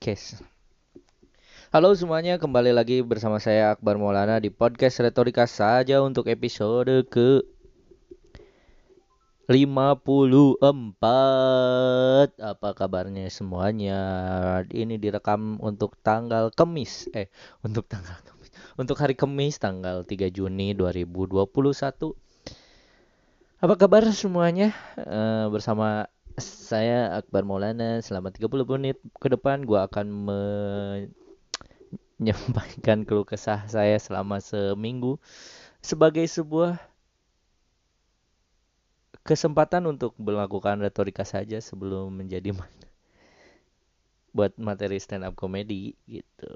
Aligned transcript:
Podcast. 0.00 0.40
Halo 1.76 1.92
semuanya, 1.92 2.40
kembali 2.40 2.72
lagi 2.72 3.04
bersama 3.04 3.36
saya 3.36 3.76
Akbar 3.76 4.00
Maulana 4.00 4.40
di 4.40 4.48
podcast 4.48 4.96
Retorika 5.04 5.44
saja 5.44 6.00
untuk 6.00 6.24
episode 6.32 7.04
ke 7.12 7.44
54. 9.44 10.56
Apa 12.32 12.68
kabarnya 12.72 13.28
semuanya? 13.28 14.00
Ini 14.72 14.96
direkam 14.96 15.60
untuk 15.60 16.00
tanggal 16.00 16.48
Kemis. 16.48 17.12
Eh, 17.12 17.28
untuk 17.60 17.84
tanggal 17.84 18.16
Kemis. 18.24 18.48
Untuk 18.80 18.96
hari 18.96 19.12
Kemis 19.12 19.60
tanggal 19.60 20.08
3 20.08 20.32
Juni 20.32 20.72
2021. 20.72 22.16
Apa 23.60 23.74
kabar 23.76 24.08
semuanya? 24.16 24.72
Eh, 24.96 25.44
bersama 25.52 26.08
saya 26.40 27.14
Akbar 27.16 27.44
Maulana 27.44 28.00
selama 28.00 28.32
30 28.32 28.48
menit 28.76 28.98
ke 29.20 29.28
depan 29.28 29.62
gua 29.62 29.86
akan 29.86 30.06
menyampaikan 32.18 33.04
keluh 33.06 33.28
kesah 33.28 33.68
saya 33.68 33.96
selama 34.00 34.40
seminggu 34.40 35.20
sebagai 35.80 36.24
sebuah 36.28 36.80
kesempatan 39.24 39.84
untuk 39.86 40.16
melakukan 40.16 40.80
retorika 40.80 41.22
saja 41.28 41.60
sebelum 41.60 42.10
menjadi 42.10 42.56
buat 44.36 44.54
materi 44.56 44.96
stand 44.98 45.26
up 45.26 45.34
comedy 45.36 45.94
gitu. 46.08 46.52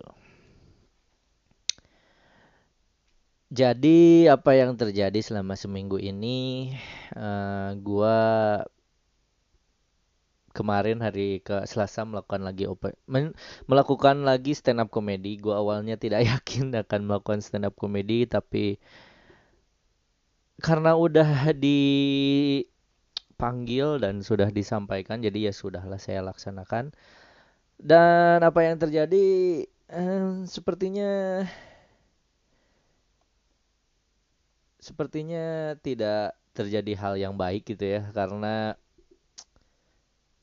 Jadi 3.55 4.27
apa 4.27 4.57
yang 4.59 4.75
terjadi 4.75 5.21
selama 5.23 5.55
seminggu 5.55 5.95
ini 6.01 6.75
uh, 7.15 7.71
gua 7.79 8.19
kemarin 10.55 11.03
hari 11.03 11.43
ke 11.43 11.67
Selasa 11.67 12.07
melakukan 12.07 12.47
lagi 12.47 12.65
open 12.71 12.95
men, 13.11 13.35
melakukan 13.67 14.23
lagi 14.23 14.55
stand 14.55 14.81
up 14.81 14.89
comedy. 14.95 15.37
Gue 15.43 15.53
awalnya 15.53 15.99
tidak 15.99 16.23
yakin 16.31 16.71
akan 16.73 17.01
melakukan 17.11 17.43
stand 17.43 17.67
up 17.67 17.75
comedy 17.75 18.25
tapi 18.31 18.79
karena 20.63 20.95
udah 20.95 21.51
dipanggil 21.59 22.69
dan 23.99 24.23
sudah 24.23 24.49
disampaikan 24.55 25.19
jadi 25.19 25.51
ya 25.51 25.53
sudahlah 25.53 25.99
saya 25.99 26.23
laksanakan. 26.23 26.95
Dan 27.75 28.39
apa 28.47 28.63
yang 28.63 28.79
terjadi 28.79 29.27
eh, 29.91 30.27
sepertinya 30.47 31.43
sepertinya 34.79 35.75
tidak 35.81 36.39
terjadi 36.55 36.93
hal 37.01 37.15
yang 37.19 37.35
baik 37.35 37.67
gitu 37.67 37.99
ya 37.99 38.03
karena 38.15 38.79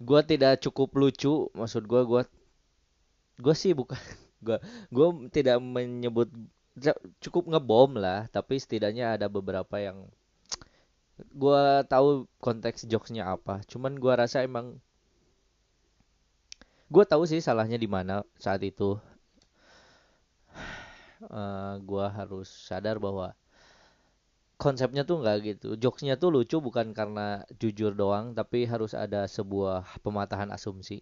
gue 0.01 0.21
tidak 0.25 0.61
cukup 0.65 0.89
lucu 0.97 1.47
maksud 1.53 1.85
gue 1.85 2.01
gue 2.09 2.21
gue 3.37 3.55
sih 3.55 3.77
bukan 3.77 3.97
gue 4.45 4.57
gue 4.89 5.07
tidak 5.29 5.61
menyebut 5.61 6.27
cukup 7.21 7.51
ngebom 7.51 8.01
lah 8.01 8.25
tapi 8.33 8.57
setidaknya 8.57 9.15
ada 9.15 9.29
beberapa 9.29 9.77
yang 9.77 10.09
gue 11.29 11.63
tahu 11.85 12.25
konteks 12.41 12.89
jokesnya 12.89 13.29
apa. 13.29 13.61
Cuman 13.69 13.97
gue 14.01 14.13
rasa 14.13 14.41
emang 14.41 14.77
gue 16.91 17.03
tahu 17.07 17.23
sih 17.29 17.39
salahnya 17.39 17.77
di 17.77 17.87
mana 17.87 18.25
saat 18.41 18.61
itu. 18.65 18.97
Uh, 21.21 21.29
eh, 21.37 21.73
gue 21.85 22.05
harus 22.09 22.49
sadar 22.49 22.97
bahwa 22.97 23.37
konsepnya 24.61 25.01
tuh 25.09 25.17
nggak 25.25 25.37
gitu. 25.49 25.69
Jokesnya 25.81 26.15
tuh 26.21 26.29
lucu 26.29 26.61
bukan 26.61 26.93
karena 26.93 27.41
jujur 27.57 27.97
doang, 27.97 28.37
tapi 28.37 28.69
harus 28.69 28.93
ada 28.93 29.25
sebuah 29.25 29.81
pematahan 30.05 30.53
asumsi. 30.53 31.01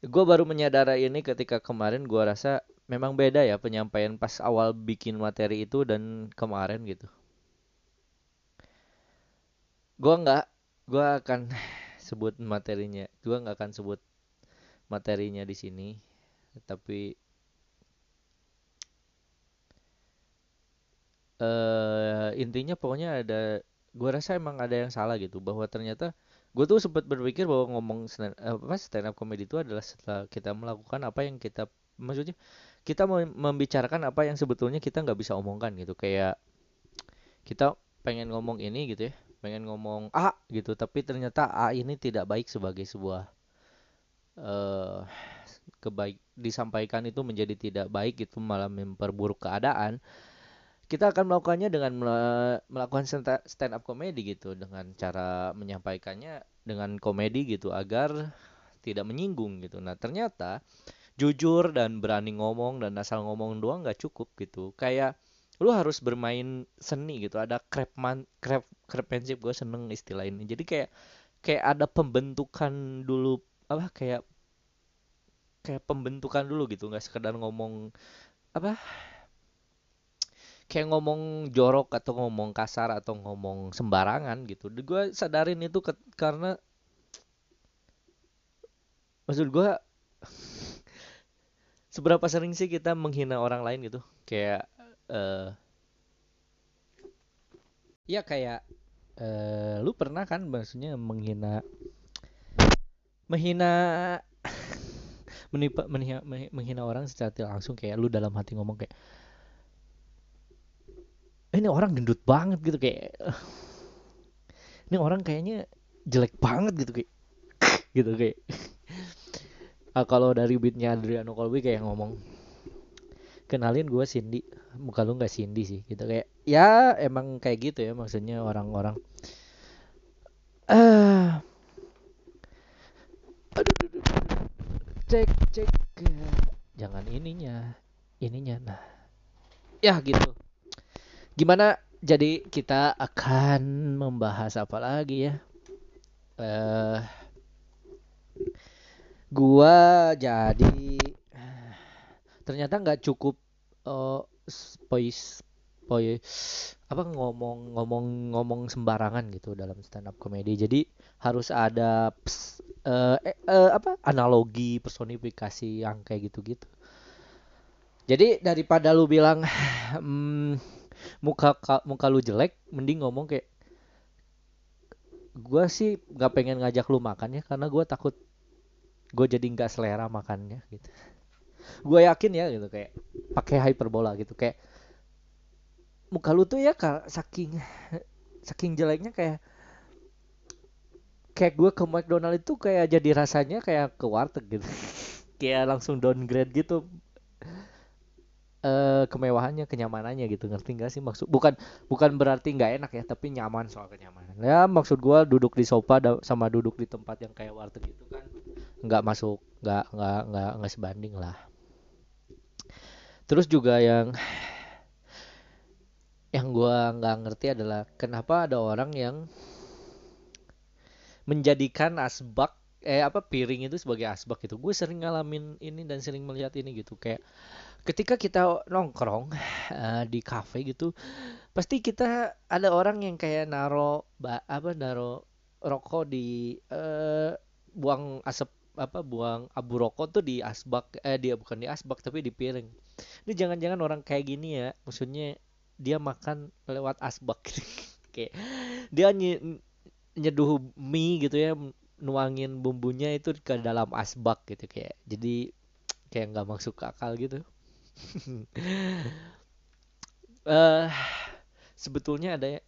Gue 0.00 0.24
baru 0.24 0.48
menyadari 0.48 1.04
ini 1.04 1.20
ketika 1.20 1.60
kemarin 1.60 2.08
gue 2.08 2.22
rasa 2.24 2.64
memang 2.88 3.12
beda 3.20 3.44
ya 3.44 3.60
penyampaian 3.60 4.16
pas 4.16 4.40
awal 4.40 4.72
bikin 4.72 5.20
materi 5.20 5.68
itu 5.68 5.84
dan 5.84 6.32
kemarin 6.32 6.80
gitu. 6.88 7.04
Gue 10.00 10.14
nggak, 10.16 10.44
gue 10.88 11.06
akan 11.20 11.40
sebut 12.08 12.34
materinya, 12.40 13.04
gue 13.20 13.36
nggak 13.36 13.56
akan 13.60 13.70
sebut 13.76 14.00
materinya 14.88 15.44
di 15.44 15.52
sini, 15.52 15.88
tapi 16.64 17.12
uh, 22.30 22.32
intinya 22.38 22.78
pokoknya 22.78 23.26
ada 23.26 23.60
gue 23.90 24.10
rasa 24.10 24.38
emang 24.38 24.62
ada 24.62 24.72
yang 24.78 24.94
salah 24.94 25.18
gitu 25.18 25.42
bahwa 25.42 25.66
ternyata 25.66 26.14
gue 26.54 26.64
tuh 26.66 26.78
sempat 26.78 27.06
berpikir 27.06 27.46
bahwa 27.46 27.78
ngomong 27.78 28.06
stand, 28.06 28.34
apa 28.38 28.74
stand 28.78 29.10
up 29.10 29.14
comedy 29.18 29.46
itu 29.46 29.58
adalah 29.58 29.82
setelah 29.82 30.26
kita 30.30 30.54
melakukan 30.54 31.02
apa 31.06 31.20
yang 31.26 31.38
kita 31.42 31.66
maksudnya 31.98 32.34
kita 32.86 33.04
membicarakan 33.10 34.08
apa 34.08 34.24
yang 34.26 34.38
sebetulnya 34.38 34.80
kita 34.80 35.04
nggak 35.04 35.18
bisa 35.18 35.36
omongkan 35.36 35.74
gitu. 35.76 35.92
Kayak 35.94 36.40
kita 37.44 37.76
pengen 38.00 38.32
ngomong 38.32 38.62
ini 38.62 38.94
gitu 38.94 39.12
ya 39.12 39.14
pengen 39.40 39.64
ngomong 39.64 40.12
A 40.12 40.36
gitu 40.52 40.76
tapi 40.76 41.00
ternyata 41.00 41.48
A 41.48 41.72
ini 41.72 41.96
tidak 41.96 42.28
baik 42.28 42.48
sebagai 42.48 42.84
sebuah 42.84 43.24
uh, 44.36 45.08
kebaik 45.80 46.20
disampaikan 46.36 47.04
itu 47.08 47.24
menjadi 47.24 47.56
tidak 47.56 47.86
baik 47.88 48.20
itu 48.20 48.36
malah 48.36 48.68
memperburuk 48.68 49.40
keadaan 49.40 50.00
kita 50.90 51.14
akan 51.14 51.30
melakukannya 51.30 51.70
dengan 51.70 51.92
melakukan 52.66 53.06
stand 53.46 53.72
up 53.78 53.86
comedy 53.86 54.34
gitu 54.34 54.58
dengan 54.58 54.90
cara 54.98 55.54
menyampaikannya 55.54 56.42
dengan 56.66 56.98
komedi 56.98 57.46
gitu 57.46 57.70
agar 57.70 58.34
tidak 58.82 59.06
menyinggung 59.06 59.62
gitu. 59.62 59.78
Nah 59.78 59.94
ternyata 59.94 60.66
jujur 61.14 61.70
dan 61.70 62.02
berani 62.02 62.34
ngomong 62.34 62.82
dan 62.82 62.98
asal 62.98 63.22
ngomong 63.22 63.62
doang 63.62 63.86
nggak 63.86 64.02
cukup 64.02 64.34
gitu. 64.34 64.74
Kayak 64.74 65.14
lu 65.62 65.70
harus 65.70 66.02
bermain 66.02 66.66
seni 66.82 67.22
gitu. 67.22 67.38
Ada 67.38 67.62
craftsman 67.70 68.26
crap 68.42 68.66
craftsmanship 68.90 69.38
gue 69.38 69.54
seneng 69.54 69.86
istilah 69.94 70.26
ini. 70.26 70.42
Jadi 70.42 70.66
kayak 70.66 70.88
kayak 71.38 71.64
ada 71.70 71.86
pembentukan 71.86 73.06
dulu 73.06 73.38
apa 73.70 73.94
kayak 73.94 74.26
kayak 75.62 75.86
pembentukan 75.86 76.50
dulu 76.50 76.66
gitu 76.66 76.90
nggak 76.90 77.04
sekedar 77.04 77.36
ngomong 77.38 77.94
apa 78.56 78.74
kayak 80.70 80.86
ngomong 80.86 81.50
jorok 81.50 81.90
atau 81.98 82.14
ngomong 82.14 82.54
kasar 82.54 82.94
atau 82.94 83.18
ngomong 83.18 83.74
sembarangan 83.74 84.46
gitu. 84.46 84.70
Gue 84.70 85.10
sadarin 85.10 85.58
itu 85.58 85.82
ke, 85.82 85.98
karena 86.14 86.54
maksud 89.26 89.50
gue 89.50 89.68
seberapa 91.94 92.22
sering 92.30 92.54
sih 92.54 92.70
kita 92.70 92.94
menghina 92.94 93.42
orang 93.42 93.66
lain 93.66 93.90
gitu. 93.90 94.00
Kayak 94.22 94.70
uh, 95.10 95.58
ya 98.06 98.22
kayak 98.22 98.62
uh, 99.18 99.82
lu 99.82 99.90
pernah 99.90 100.22
kan 100.22 100.46
maksudnya 100.46 100.94
menghina 100.94 101.66
menghina 103.26 103.72
menipa 105.52 105.90
menghina, 105.90 106.22
menghina 106.54 106.86
orang 106.86 107.10
secara 107.10 107.58
langsung 107.58 107.74
kayak 107.74 107.98
lu 107.98 108.06
dalam 108.06 108.30
hati 108.38 108.54
ngomong 108.54 108.78
kayak 108.78 108.94
ini 111.50 111.66
orang 111.66 111.90
gendut 111.98 112.22
banget 112.22 112.62
gitu 112.62 112.78
kayak 112.78 113.10
ini 114.90 114.96
orang 114.98 115.22
kayaknya 115.22 115.66
jelek 116.06 116.34
banget 116.38 116.74
gitu 116.86 116.92
kayak 117.02 117.10
gitu 117.96 118.12
kayak. 118.14 118.38
Ah, 119.90 120.06
kalau 120.06 120.30
dari 120.30 120.54
beatnya 120.54 120.94
Adriano 120.94 121.34
Colby 121.34 121.66
kayak 121.66 121.82
ngomong 121.82 122.14
kenalin 123.50 123.90
gue 123.90 124.06
Cindy. 124.06 124.46
Muka 124.78 125.02
lu 125.02 125.18
nggak 125.18 125.34
Cindy 125.34 125.66
sih 125.66 125.82
gitu 125.90 126.06
kayak 126.06 126.30
ya 126.46 126.94
emang 126.94 127.42
kayak 127.42 127.58
gitu 127.74 127.90
ya 127.90 127.92
maksudnya 127.98 128.38
orang-orang. 128.38 128.94
Aduh, 133.58 133.74
aduh. 133.82 134.02
cek 135.10 135.26
cek. 135.50 135.66
Jangan 136.78 137.02
ininya 137.10 137.74
ininya 138.22 138.56
nah. 138.62 138.82
Ya 139.82 139.98
gitu 140.06 140.38
Gimana 141.36 141.78
jadi 142.00 142.40
kita 142.42 142.96
akan 142.96 143.94
membahas 144.00 144.56
apa 144.56 144.76
lagi 144.80 145.30
ya? 145.30 145.34
Eh 146.40 146.44
uh, 146.44 146.98
gua 149.30 150.10
jadi 150.18 150.98
ternyata 152.42 152.82
nggak 152.82 153.00
cukup 153.06 153.38
uh, 153.86 154.26
pois 154.90 155.38
poi 155.86 156.18
apa 156.90 157.02
ngomong 157.02 157.74
ngomong 157.74 158.06
ngomong 158.34 158.60
sembarangan 158.70 159.26
gitu 159.34 159.58
dalam 159.58 159.78
stand 159.82 160.06
up 160.06 160.18
comedy 160.22 160.54
jadi 160.54 160.86
harus 161.22 161.50
ada 161.50 162.14
ps, 162.14 162.62
uh, 162.86 163.18
eh, 163.22 163.34
uh, 163.50 163.74
apa 163.74 163.98
analogi 164.06 164.78
personifikasi 164.78 165.82
yang 165.86 166.06
kayak 166.06 166.30
gitu 166.30 166.54
gitu 166.54 166.66
jadi 168.06 168.42
daripada 168.42 168.94
lu 168.94 169.10
bilang 169.10 169.42
hmm, 169.42 170.58
muka 171.24 171.56
muka 171.84 172.06
lu 172.08 172.20
jelek 172.20 172.56
mending 172.72 173.04
ngomong 173.04 173.26
kayak 173.28 173.46
gue 175.36 175.64
sih 175.70 175.96
nggak 176.10 176.32
pengen 176.34 176.58
ngajak 176.60 176.86
lu 176.90 176.98
makan 176.98 177.38
ya 177.38 177.42
karena 177.46 177.66
gue 177.70 177.84
takut 177.86 178.14
gue 179.10 179.26
jadi 179.26 179.42
nggak 179.42 179.70
selera 179.70 180.06
makannya 180.06 180.62
gitu. 180.70 180.88
Gue 181.86 182.06
yakin 182.06 182.32
ya 182.34 182.46
gitu 182.50 182.66
kayak 182.66 182.90
pakai 183.34 183.58
hyperbola 183.70 184.14
gitu 184.18 184.34
kayak 184.34 184.58
muka 186.10 186.30
lu 186.34 186.42
tuh 186.46 186.58
ya 186.58 186.74
saking 187.06 187.58
saking 188.42 188.74
jeleknya 188.74 189.14
kayak 189.14 189.38
kayak 191.34 191.54
gue 191.54 191.70
ke 191.72 191.84
McDonald 191.86 192.36
itu 192.36 192.58
kayak 192.58 192.90
jadi 192.90 193.10
rasanya 193.24 193.58
kayak 193.62 193.96
ke 193.96 194.06
warteg 194.06 194.44
gitu. 194.50 194.66
Kayak 195.40 195.72
langsung 195.72 195.96
downgrade 195.96 196.52
gitu 196.52 196.84
eh 198.60 199.04
kemewahannya 199.08 199.64
kenyamanannya 199.64 200.28
gitu. 200.28 200.48
Ngerti 200.48 200.76
gak 200.76 200.92
sih 200.92 201.00
maksud? 201.00 201.26
Bukan 201.32 201.56
bukan 201.88 202.16
berarti 202.20 202.52
nggak 202.52 202.72
enak 202.82 202.90
ya 202.92 203.02
tapi 203.08 203.32
nyaman 203.32 203.72
soal 203.72 203.88
kenyamanan. 203.88 204.36
Ya 204.40 204.68
maksud 204.68 205.00
gua 205.00 205.24
duduk 205.24 205.56
di 205.56 205.64
sofa 205.64 206.00
sama 206.20 206.52
duduk 206.52 206.76
di 206.76 206.84
tempat 206.84 207.16
yang 207.24 207.32
kayak 207.32 207.56
warteg 207.56 207.88
gitu 207.88 208.04
kan 208.12 208.24
nggak 208.80 209.02
masuk 209.04 209.38
nggak 209.60 209.84
nggak 209.92 210.20
nggak 210.32 210.50
nggak 210.60 210.72
sebanding 210.72 211.14
lah. 211.16 211.36
Terus 213.28 213.46
juga 213.46 213.78
yang 213.78 214.16
yang 216.30 216.54
gua 216.54 216.94
nggak 216.96 217.16
ngerti 217.26 217.46
adalah 217.52 217.84
kenapa 218.00 218.48
ada 218.48 218.56
orang 218.62 218.90
yang 218.94 219.16
menjadikan 221.28 222.00
asbak 222.00 222.56
eh 222.80 223.04
apa 223.04 223.20
piring 223.20 223.68
itu 223.68 223.76
sebagai 223.76 224.08
asbak 224.08 224.40
gitu. 224.48 224.56
Gue 224.56 224.72
sering 224.72 225.04
ngalamin 225.04 225.60
ini 225.60 225.84
dan 225.84 226.00
sering 226.00 226.24
melihat 226.24 226.56
ini 226.56 226.80
gitu. 226.80 226.96
Kayak 226.96 227.20
ketika 227.84 228.14
kita 228.20 228.64
nongkrong 228.68 229.32
uh, 229.72 230.04
di 230.04 230.20
cafe 230.20 230.64
gitu 230.68 230.92
pasti 231.50 231.80
kita 231.82 232.36
ada 232.46 232.68
orang 232.70 233.02
yang 233.02 233.16
kayak 233.16 233.48
naro 233.48 234.06
apa 234.22 234.76
naro 234.76 235.26
rokok 235.60 236.08
di 236.08 236.56
uh, 236.72 237.36
buang 237.74 238.24
asap 238.24 238.48
apa 238.78 239.04
buang 239.04 239.50
abu 239.52 239.76
rokok 239.76 240.08
tuh 240.08 240.22
di 240.24 240.40
asbak 240.40 240.96
eh 241.04 241.20
dia 241.20 241.36
bukan 241.36 241.60
di 241.60 241.66
asbak 241.68 242.00
tapi 242.00 242.24
di 242.24 242.32
piring. 242.32 242.68
Ini 243.28 243.32
jangan-jangan 243.36 243.80
orang 243.82 244.00
kayak 244.00 244.24
gini 244.30 244.56
ya 244.56 244.72
maksudnya 244.88 245.36
dia 245.76 246.00
makan 246.00 246.48
lewat 246.64 246.96
asbak. 247.04 247.40
Kayak 248.10 248.34
dia 248.90 249.14
ny 249.14 249.38
nyeduh 250.18 250.58
mie 250.74 251.22
gitu 251.22 251.36
ya 251.38 251.54
nuangin 252.02 252.58
bumbunya 252.58 253.14
itu 253.14 253.30
ke 253.38 253.54
dalam 253.62 253.86
asbak 253.94 254.42
gitu 254.50 254.66
kayak. 254.66 254.98
Jadi 255.06 255.54
kayak 256.10 256.34
nggak 256.34 256.48
masuk 256.50 256.74
akal 256.82 257.14
gitu 257.14 257.46
uh, 260.46 260.88
sebetulnya 261.82 262.36
ada 262.36 262.60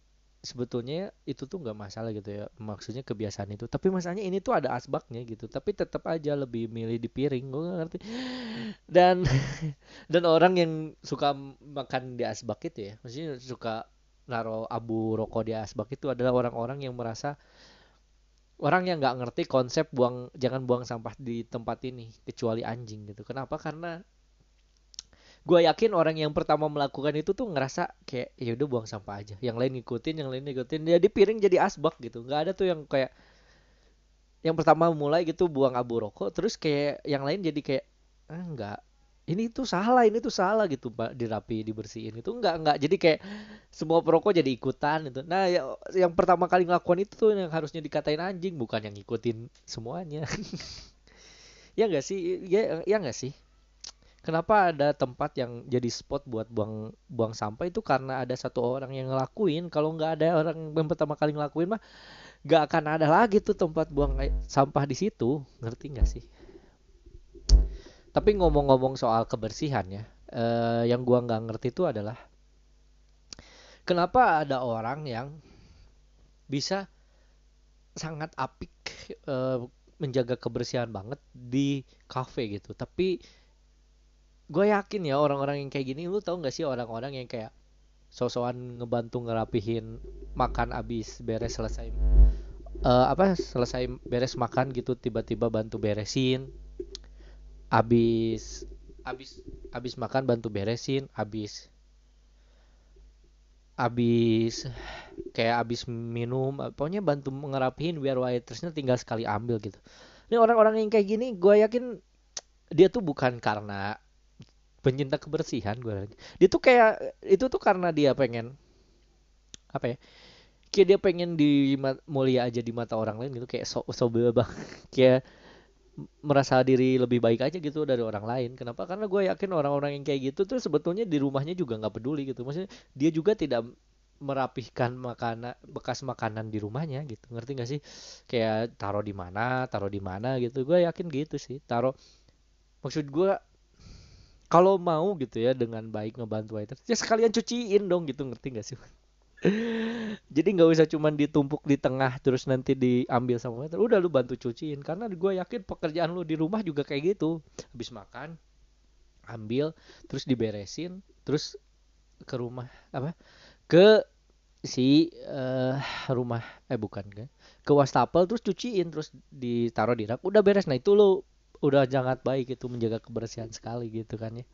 sebetulnya 0.43 1.15
itu 1.23 1.47
tuh 1.47 1.63
nggak 1.63 1.77
masalah 1.79 2.11
gitu 2.11 2.43
ya 2.43 2.45
maksudnya 2.59 2.99
kebiasaan 3.01 3.55
itu. 3.55 3.65
Tapi 3.71 3.87
masalahnya 3.87 4.27
ini 4.27 4.43
tuh 4.43 4.59
ada 4.59 4.75
asbaknya 4.75 5.23
gitu 5.23 5.47
tapi 5.47 5.71
tetap 5.71 6.03
aja 6.11 6.35
lebih 6.35 6.67
milih 6.67 6.99
di 6.99 7.07
piring 7.07 7.45
gue 7.47 7.61
gak 7.63 7.77
ngerti. 7.79 7.97
Dan 8.83 9.23
dan 10.11 10.23
orang 10.27 10.53
yang 10.59 10.71
suka 10.99 11.31
makan 11.63 12.19
di 12.19 12.27
asbak 12.27 12.59
itu 12.67 12.91
ya 12.91 12.93
maksudnya 12.99 13.39
suka 13.39 13.87
naro 14.27 14.67
abu 14.67 15.15
rokok 15.19 15.43
di 15.47 15.53
asbak 15.55 15.95
itu 15.95 16.07
adalah 16.11 16.31
orang-orang 16.31 16.83
yang 16.83 16.95
merasa 16.95 17.35
orang 18.63 18.87
yang 18.87 19.03
nggak 19.03 19.19
ngerti 19.19 19.43
konsep 19.43 19.91
buang 19.91 20.31
jangan 20.39 20.63
buang 20.63 20.83
sampah 20.87 21.15
di 21.19 21.43
tempat 21.43 21.83
ini 21.87 22.11
kecuali 22.23 22.63
anjing 22.63 23.11
gitu. 23.11 23.27
Kenapa? 23.27 23.59
Karena 23.59 23.99
gue 25.43 25.59
yakin 25.67 25.91
orang 25.91 26.15
yang 26.15 26.31
pertama 26.31 26.71
melakukan 26.71 27.11
itu 27.19 27.35
tuh 27.35 27.51
ngerasa 27.51 27.91
kayak 28.07 28.31
ya 28.39 28.55
udah 28.55 28.67
buang 28.67 28.87
sampah 28.87 29.19
aja. 29.19 29.35
Yang 29.43 29.57
lain 29.59 29.71
ngikutin 29.79 30.15
yang 30.23 30.29
lain 30.31 30.43
ngikutin. 30.47 30.79
Jadi 30.87 31.07
piring 31.11 31.39
jadi 31.43 31.67
asbak 31.67 31.99
gitu. 31.99 32.23
Nggak 32.23 32.39
ada 32.47 32.51
tuh 32.55 32.71
yang 32.71 32.87
kayak 32.87 33.11
yang 34.43 34.55
pertama 34.55 34.91
mulai 34.91 35.27
gitu 35.27 35.47
buang 35.47 35.75
abu 35.75 36.03
rokok 36.03 36.35
terus 36.35 36.59
kayak 36.59 36.99
yang 37.07 37.23
lain 37.23 37.39
jadi 37.39 37.59
kayak 37.63 37.85
ah, 38.27 38.43
enggak 38.43 38.79
ini 39.23 39.47
tuh 39.47 39.63
salah 39.63 40.03
ini 40.03 40.19
tuh 40.19 40.35
salah 40.35 40.67
gitu 40.67 40.91
pak 40.91 41.15
dirapi 41.15 41.63
dibersihin. 41.67 42.15
Itu 42.19 42.39
enggak 42.39 42.55
enggak 42.63 42.77
jadi 42.79 42.95
kayak 42.95 43.19
semua 43.67 43.99
perokok 43.99 44.31
jadi 44.35 44.47
ikutan 44.47 45.11
itu 45.11 45.27
nah 45.27 45.47
ya, 45.51 45.75
yang 45.91 46.15
pertama 46.15 46.47
kali 46.47 46.63
ngelakuin 46.63 47.03
itu 47.03 47.13
tuh 47.19 47.35
yang 47.35 47.51
harusnya 47.51 47.83
dikatain 47.83 48.19
anjing 48.19 48.55
bukan 48.55 48.79
yang 48.79 48.95
ngikutin 48.95 49.51
semuanya. 49.67 50.23
Ya 51.73 51.89
enggak 51.89 52.05
sih? 52.05 52.45
Ya 52.53 52.85
ya 52.85 53.01
enggak 53.01 53.17
sih 53.17 53.33
kenapa 54.23 54.71
ada 54.71 54.95
tempat 54.95 55.35
yang 55.35 55.67
jadi 55.67 55.91
spot 55.91 56.23
buat 56.23 56.47
buang 56.47 56.95
buang 57.11 57.35
sampah? 57.35 57.67
Itu 57.67 57.83
karena 57.83 58.23
ada 58.23 58.31
satu 58.33 58.63
orang 58.63 58.95
yang 58.95 59.11
ngelakuin. 59.11 59.67
Kalau 59.67 59.91
nggak 59.93 60.11
ada 60.17 60.39
orang 60.39 60.71
yang 60.71 60.87
pertama 60.87 61.19
kali 61.19 61.35
ngelakuin 61.35 61.75
mah 61.75 61.81
nggak 62.47 62.61
akan 62.71 62.83
ada 62.97 63.07
lagi 63.11 63.43
tuh 63.43 63.53
tempat 63.53 63.91
buang 63.91 64.17
sampah 64.47 64.87
di 64.87 64.95
situ. 64.95 65.43
Ngerti 65.59 65.85
nggak 65.91 66.07
sih? 66.07 66.23
Tapi 68.15 68.29
ngomong-ngomong 68.39 68.95
soal 68.95 69.27
kebersihan 69.27 69.83
ya 69.91 70.03
eh, 70.31 70.87
yang 70.87 71.03
gua 71.03 71.19
nggak 71.21 71.41
ngerti 71.51 71.67
itu 71.75 71.83
adalah 71.83 72.15
kenapa 73.83 74.47
ada 74.47 74.63
orang 74.63 75.03
yang 75.03 75.27
bisa 76.47 76.87
sangat 77.93 78.31
apik 78.39 78.71
eh, 79.27 79.59
menjaga 80.01 80.35
kebersihan 80.39 80.89
banget 80.89 81.19
di 81.31 81.83
cafe 82.07 82.59
gitu. 82.59 82.71
Tapi 82.73 83.21
gue 84.51 84.65
yakin 84.71 85.07
ya 85.07 85.15
orang-orang 85.19 85.63
yang 85.63 85.69
kayak 85.71 85.95
gini 85.95 86.07
lu 86.07 86.19
tau 86.19 86.39
gak 86.39 86.51
sih 86.51 86.67
orang-orang 86.67 87.15
yang 87.15 87.27
kayak 87.27 87.55
sosokan 88.13 88.77
ngebantu 88.77 89.25
ngerapihin 89.25 89.97
makan 90.37 90.75
abis 90.75 91.23
beres 91.25 91.57
selesai 91.57 91.89
uh, 92.85 93.09
apa 93.09 93.33
selesai 93.33 93.89
beres 94.05 94.37
makan 94.37 94.69
gitu 94.75 94.93
tiba-tiba 94.93 95.49
bantu 95.49 95.81
beresin 95.81 96.51
abis 97.73 98.69
abis 99.01 99.41
abis 99.73 99.93
makan 99.97 100.29
bantu 100.29 100.53
beresin 100.53 101.09
abis 101.17 101.73
abis 103.73 104.69
kayak 105.33 105.65
abis 105.65 105.89
minum 105.89 106.53
pokoknya 106.77 107.01
bantu 107.01 107.33
ngerapihin 107.33 107.97
biar 107.97 108.21
waitersnya 108.21 108.69
tinggal 108.69 109.01
sekali 109.01 109.25
ambil 109.25 109.57
gitu. 109.57 109.81
Ini 110.29 110.37
orang-orang 110.37 110.85
yang 110.85 110.89
kayak 110.93 111.09
gini 111.09 111.33
gue 111.33 111.65
yakin 111.65 111.97
dia 112.69 112.89
tuh 112.93 113.01
bukan 113.01 113.41
karena 113.41 113.97
pencinta 114.83 115.15
kebersihan 115.15 115.79
gue 115.79 116.11
dia 116.37 116.47
tuh 116.51 116.59
kayak 116.59 116.99
itu 117.23 117.47
tuh 117.47 117.61
karena 117.61 117.89
dia 117.95 118.11
pengen 118.11 118.53
apa 119.71 119.95
ya 119.95 119.97
kayak 120.69 120.87
dia 120.89 120.99
pengen 120.99 121.39
di 121.39 121.79
mulia 122.05 122.45
aja 122.49 122.59
di 122.59 122.73
mata 122.75 122.99
orang 122.99 123.17
lain 123.17 123.31
gitu 123.41 123.47
kayak 123.47 123.65
so 123.65 123.81
so 123.89 124.11
bang 124.11 124.35
kayak 124.95 125.23
merasa 126.25 126.65
diri 126.65 126.97
lebih 126.97 127.21
baik 127.21 127.45
aja 127.45 127.57
gitu 127.61 127.85
dari 127.85 128.01
orang 128.01 128.25
lain. 128.25 128.49
Kenapa? 128.57 128.89
Karena 128.89 129.05
gue 129.05 129.29
yakin 129.29 129.49
orang-orang 129.53 130.01
yang 130.01 130.03
kayak 130.05 130.33
gitu 130.33 130.41
tuh 130.49 130.57
sebetulnya 130.57 131.05
di 131.05 131.21
rumahnya 131.21 131.53
juga 131.53 131.77
nggak 131.77 131.93
peduli 131.93 132.25
gitu. 132.25 132.41
Maksudnya 132.41 132.69
dia 132.97 133.09
juga 133.13 133.37
tidak 133.37 133.61
merapihkan 134.23 134.95
makanan 134.95 135.53
bekas 135.67 136.01
makanan 136.01 136.49
di 136.49 136.57
rumahnya 136.57 137.05
gitu. 137.05 137.29
Ngerti 137.29 137.51
gak 137.59 137.69
sih? 137.69 137.79
Kayak 138.25 138.73
taruh 138.79 139.05
di 139.05 139.13
mana 139.13 139.69
taruh 139.69 139.91
di 139.91 140.01
mana 140.01 140.41
gitu. 140.41 140.65
Gue 140.65 140.81
yakin 140.81 141.05
gitu 141.13 141.37
sih. 141.37 141.61
Taruh 141.61 141.93
maksud 142.81 143.05
gue 143.13 143.31
kalau 144.53 144.77
mau 144.77 145.17
gitu 145.17 145.41
ya 145.41 145.57
dengan 145.57 145.81
baik 145.89 146.21
ngebantu 146.21 146.61
waiter 146.61 146.77
ya 146.85 146.93
sekalian 146.93 147.33
cuciin 147.33 147.89
dong 147.89 148.05
gitu 148.05 148.21
ngerti 148.21 148.47
gak 148.53 148.65
sih? 148.69 148.77
Jadi 150.35 150.49
nggak 150.55 150.69
usah 150.77 150.85
cuman 150.85 151.17
ditumpuk 151.17 151.65
di 151.65 151.73
tengah 151.75 152.21
terus 152.21 152.45
nanti 152.45 152.77
diambil 152.77 153.41
sama 153.41 153.65
waiter. 153.65 153.81
Udah 153.81 153.97
lu 153.97 154.13
bantu 154.13 154.37
cuciin 154.37 154.85
karena 154.85 155.09
gue 155.09 155.31
yakin 155.41 155.65
pekerjaan 155.65 156.13
lu 156.13 156.21
di 156.21 156.37
rumah 156.37 156.61
juga 156.61 156.85
kayak 156.85 157.17
gitu. 157.17 157.41
Habis 157.73 157.89
makan 157.89 158.37
ambil 159.25 159.73
terus 160.05 160.29
diberesin 160.29 161.01
terus 161.25 161.57
ke 162.23 162.35
rumah 162.37 162.69
apa? 162.93 163.17
Ke 163.65 164.05
si 164.63 165.11
uh, 165.27 165.75
rumah 166.13 166.45
eh 166.71 166.79
bukan 166.79 167.03
kan 167.11 167.27
ke 167.67 167.71
wastafel 167.75 168.23
terus 168.29 168.39
cuciin 168.45 168.93
terus 168.93 169.09
ditaruh 169.33 169.97
di 169.97 170.07
rak. 170.07 170.21
Udah 170.23 170.45
beres 170.45 170.69
nah 170.69 170.77
itu 170.77 170.93
lo 170.95 171.25
udah 171.63 171.87
sangat 171.87 172.19
baik 172.27 172.59
itu 172.59 172.67
menjaga 172.67 172.99
kebersihan 172.99 173.47
sekali 173.47 173.87
gitu 173.87 174.19
kan 174.19 174.35
ya. 174.35 174.45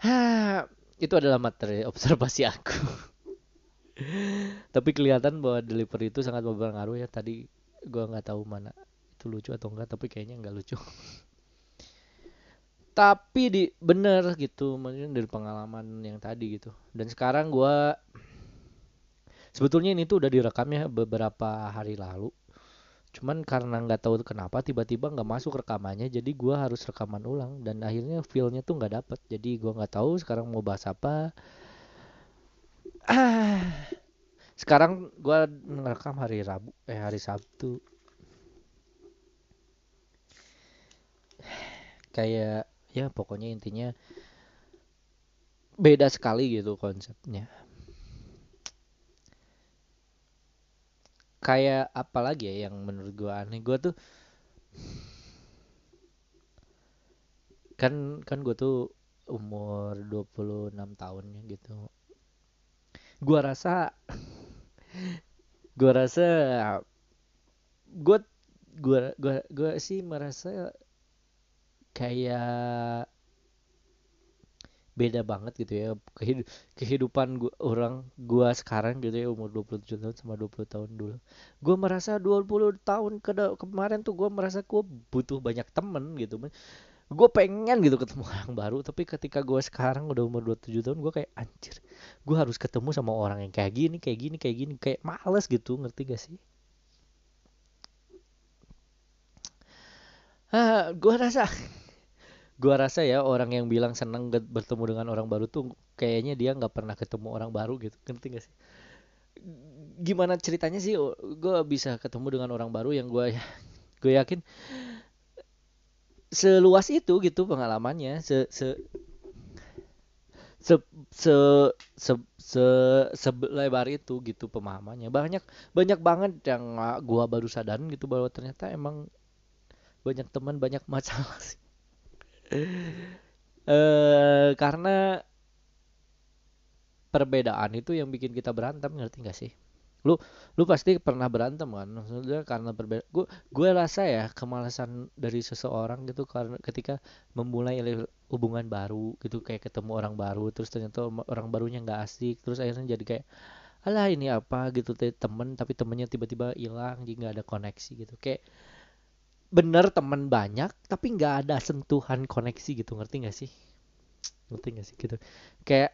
Itu 1.04 1.18
adalah 1.18 1.42
materi 1.42 1.82
observasi 1.90 2.46
aku. 2.46 2.78
tapi 4.76 4.92
kelihatan 4.92 5.40
bahwa 5.40 5.64
delivery 5.64 6.12
itu 6.12 6.20
sangat 6.20 6.44
berpengaruh 6.44 7.00
ya 7.00 7.08
tadi 7.08 7.48
gua 7.80 8.04
nggak 8.04 8.28
tahu 8.28 8.44
mana 8.44 8.68
itu 9.16 9.24
lucu 9.32 9.50
atau 9.56 9.72
enggak 9.72 9.96
tapi 9.96 10.12
kayaknya 10.12 10.36
nggak 10.36 10.52
lucu 10.52 10.76
tapi 12.98 13.42
di 13.48 13.62
bener 13.80 14.36
gitu 14.36 14.76
maksudnya 14.76 15.08
dari 15.16 15.24
pengalaman 15.24 16.04
yang 16.04 16.20
tadi 16.20 16.60
gitu 16.60 16.76
dan 16.92 17.08
sekarang 17.08 17.48
gua 17.48 17.96
sebetulnya 19.56 19.96
ini 19.96 20.04
tuh 20.04 20.20
udah 20.20 20.28
direkamnya 20.28 20.92
beberapa 20.92 21.72
hari 21.72 21.96
lalu 21.96 22.28
cuman 23.16 23.40
karena 23.40 23.80
nggak 23.80 24.04
tahu 24.04 24.20
kenapa 24.20 24.60
tiba-tiba 24.60 25.08
nggak 25.08 25.24
masuk 25.24 25.64
rekamannya 25.64 26.12
jadi 26.12 26.30
gue 26.36 26.52
harus 26.52 26.84
rekaman 26.84 27.24
ulang. 27.24 27.64
Dan 27.64 27.80
akhirnya 27.80 28.20
feelnya 28.20 28.60
tuh 28.60 28.76
nggak 28.76 28.92
dapet. 29.00 29.18
Jadi 29.32 29.56
gue 29.56 29.72
nggak 29.72 29.96
tahu 29.96 30.20
sekarang 30.20 30.44
mau 30.52 30.60
bahas 30.60 30.84
apa. 30.84 31.32
Sekarang 34.60 35.12
gue 35.16 35.38
ngerekam 35.64 36.16
hari 36.20 36.44
Rabu 36.44 36.72
eh 36.84 37.00
hari 37.00 37.16
Sabtu. 37.16 37.80
Kayak 42.16 42.68
ya 42.92 43.08
pokoknya 43.08 43.48
intinya 43.52 43.92
beda 45.76 46.08
sekali 46.08 46.56
gitu 46.56 46.80
konsepnya 46.80 47.52
kayak 51.46 51.94
apa 51.94 52.18
lagi 52.26 52.50
ya 52.50 52.66
yang 52.66 52.74
menurut 52.82 53.14
gua 53.14 53.32
aneh? 53.46 53.62
Gua 53.62 53.78
tuh 53.78 53.94
kan 57.80 57.94
kan 58.28 58.38
gua 58.42 58.54
tuh 58.58 58.90
umur 59.30 59.94
26 60.10 60.98
tahunnya 60.98 61.40
gitu. 61.46 61.86
Gua 63.22 63.40
rasa 63.46 63.94
gua 65.78 65.92
rasa 66.02 66.26
gua 68.04 68.18
gua 68.82 69.14
gua 69.22 69.34
gua 69.54 69.72
sih 69.78 70.02
merasa 70.02 70.74
kayak 71.96 73.06
beda 75.00 75.20
banget 75.30 75.52
gitu 75.62 75.72
ya. 75.82 75.88
Kehid- 76.18 76.46
kehidupan 76.78 77.28
gua, 77.40 77.52
orang 77.60 77.94
gua 78.30 78.48
sekarang 78.60 78.94
gitu 79.04 79.16
ya 79.22 79.28
umur 79.34 79.48
27 79.54 80.00
tahun 80.02 80.16
sama 80.16 80.34
20 80.40 80.66
tahun 80.68 80.90
dulu. 81.00 81.16
Gua 81.64 81.76
merasa 81.84 82.12
20 82.18 82.74
tahun 82.82 83.12
ke 83.24 83.32
kemarin 83.60 84.00
tuh 84.06 84.14
gua 84.18 84.28
merasa 84.32 84.60
gua 84.64 84.82
butuh 85.12 85.38
banyak 85.44 85.66
temen 85.76 86.04
gitu 86.22 86.36
gue 87.18 87.28
pengen 87.38 87.78
gitu 87.86 87.96
ketemu 88.02 88.24
orang 88.32 88.50
baru 88.60 88.78
tapi 88.88 89.02
ketika 89.06 89.38
gue 89.50 89.60
sekarang 89.62 90.04
udah 90.12 90.22
umur 90.26 90.42
27 90.42 90.82
tahun 90.86 90.98
gue 91.04 91.12
kayak 91.16 91.30
anjir 91.38 91.76
gue 92.26 92.36
harus 92.42 92.56
ketemu 92.58 92.90
sama 92.90 93.12
orang 93.14 93.38
yang 93.46 93.52
kayak 93.54 93.72
gini 93.78 93.96
kayak 94.02 94.18
gini 94.22 94.36
kayak 94.42 94.56
gini. 94.60 94.74
Kayak 94.84 95.00
males 95.06 95.46
gitu 95.46 95.72
ngerti 95.78 96.02
gak 96.10 96.20
sih? 96.24 96.36
Ah 100.52 100.90
gue 100.94 101.14
rasa 101.22 101.44
gua 102.56 102.74
rasa 102.80 103.04
ya 103.04 103.20
orang 103.20 103.52
yang 103.52 103.66
bilang 103.68 103.92
seneng 103.92 104.32
bertemu 104.32 104.96
dengan 104.96 105.06
orang 105.12 105.28
baru 105.28 105.44
tuh 105.44 105.76
kayaknya 106.00 106.32
dia 106.40 106.56
nggak 106.56 106.72
pernah 106.72 106.96
ketemu 106.96 107.28
orang 107.36 107.50
baru 107.52 107.76
gitu. 107.80 107.96
Ngerti 108.08 108.26
gak 108.32 108.44
sih? 108.48 108.54
Gimana 110.00 110.40
ceritanya 110.40 110.80
sih? 110.80 110.96
Gue 111.40 111.56
bisa 111.68 112.00
ketemu 112.00 112.40
dengan 112.40 112.50
orang 112.56 112.72
baru 112.72 112.96
yang 112.96 113.08
gue 113.12 113.36
gue 114.02 114.12
yakin 114.16 114.40
seluas 116.32 116.88
itu 116.88 117.20
gitu 117.20 117.44
pengalamannya. 117.44 118.24
Se 118.24 118.48
se 118.48 118.80
se 120.60 120.74
se 121.12 121.36
se 121.94 122.12
se 122.40 122.66
selebar 123.12 123.86
itu 123.92 124.24
gitu 124.24 124.48
pemahamannya. 124.48 125.12
Banyak 125.12 125.44
banyak 125.76 125.98
banget 126.00 126.32
yang 126.48 126.80
gua 127.04 127.28
baru 127.28 127.46
sadar 127.46 127.78
gitu 127.92 128.08
bahwa 128.08 128.26
ternyata 128.32 128.72
emang 128.72 129.06
banyak 130.02 130.26
teman 130.32 130.56
banyak 130.62 130.82
masalah 130.86 131.36
sih 131.42 131.58
eh 133.70 134.48
karena 134.60 135.20
perbedaan 137.14 137.72
itu 137.80 137.96
yang 137.96 138.08
bikin 138.12 138.32
kita 138.36 138.50
berantem 138.52 138.92
ngerti 138.94 139.16
gak 139.24 139.36
sih? 139.36 139.52
Lu 140.06 140.14
lu 140.54 140.62
pasti 140.70 140.90
pernah 141.02 141.26
berantem 141.26 141.66
kan? 141.72 141.88
Maksudnya 141.90 142.46
karena 142.46 142.70
berbeda 142.70 143.02
gue 143.10 143.24
gue 143.50 143.68
rasa 143.74 144.02
ya 144.06 144.24
kemalasan 144.38 145.10
dari 145.18 145.40
seseorang 145.42 146.06
gitu 146.10 146.22
karena 146.28 146.56
ketika 146.62 147.02
memulai 147.34 147.82
hubungan 148.30 148.66
baru 148.70 149.18
gitu 149.24 149.42
kayak 149.42 149.66
ketemu 149.66 149.90
orang 149.98 150.14
baru 150.14 150.50
terus 150.54 150.70
ternyata 150.70 151.10
orang 151.26 151.46
barunya 151.50 151.78
nggak 151.82 152.00
asik 152.06 152.36
terus 152.44 152.58
akhirnya 152.62 152.94
jadi 152.94 153.04
kayak 153.06 153.24
alah 153.86 154.06
ini 154.10 154.26
apa? 154.30 154.70
gitu 154.76 154.92
temen 154.98 155.54
tapi 155.60 155.72
temennya 155.78 156.06
tiba-tiba 156.10 156.52
hilang 156.58 157.06
jadi 157.06 157.16
nggak 157.20 157.34
ada 157.40 157.44
koneksi 157.46 157.90
gitu. 158.06 158.14
Kayak 158.22 158.42
bener 159.50 159.88
temen 159.94 160.26
banyak 160.26 160.70
tapi 160.90 161.06
nggak 161.16 161.46
ada 161.46 161.56
sentuhan 161.62 162.26
koneksi 162.26 162.70
gitu 162.82 162.92
ngerti 162.98 163.16
nggak 163.24 163.36
sih? 163.36 163.50
Ngerti 164.50 164.68
nggak 164.74 164.86
sih? 164.86 164.96
Gitu. 164.98 165.16
Kayak 165.66 165.92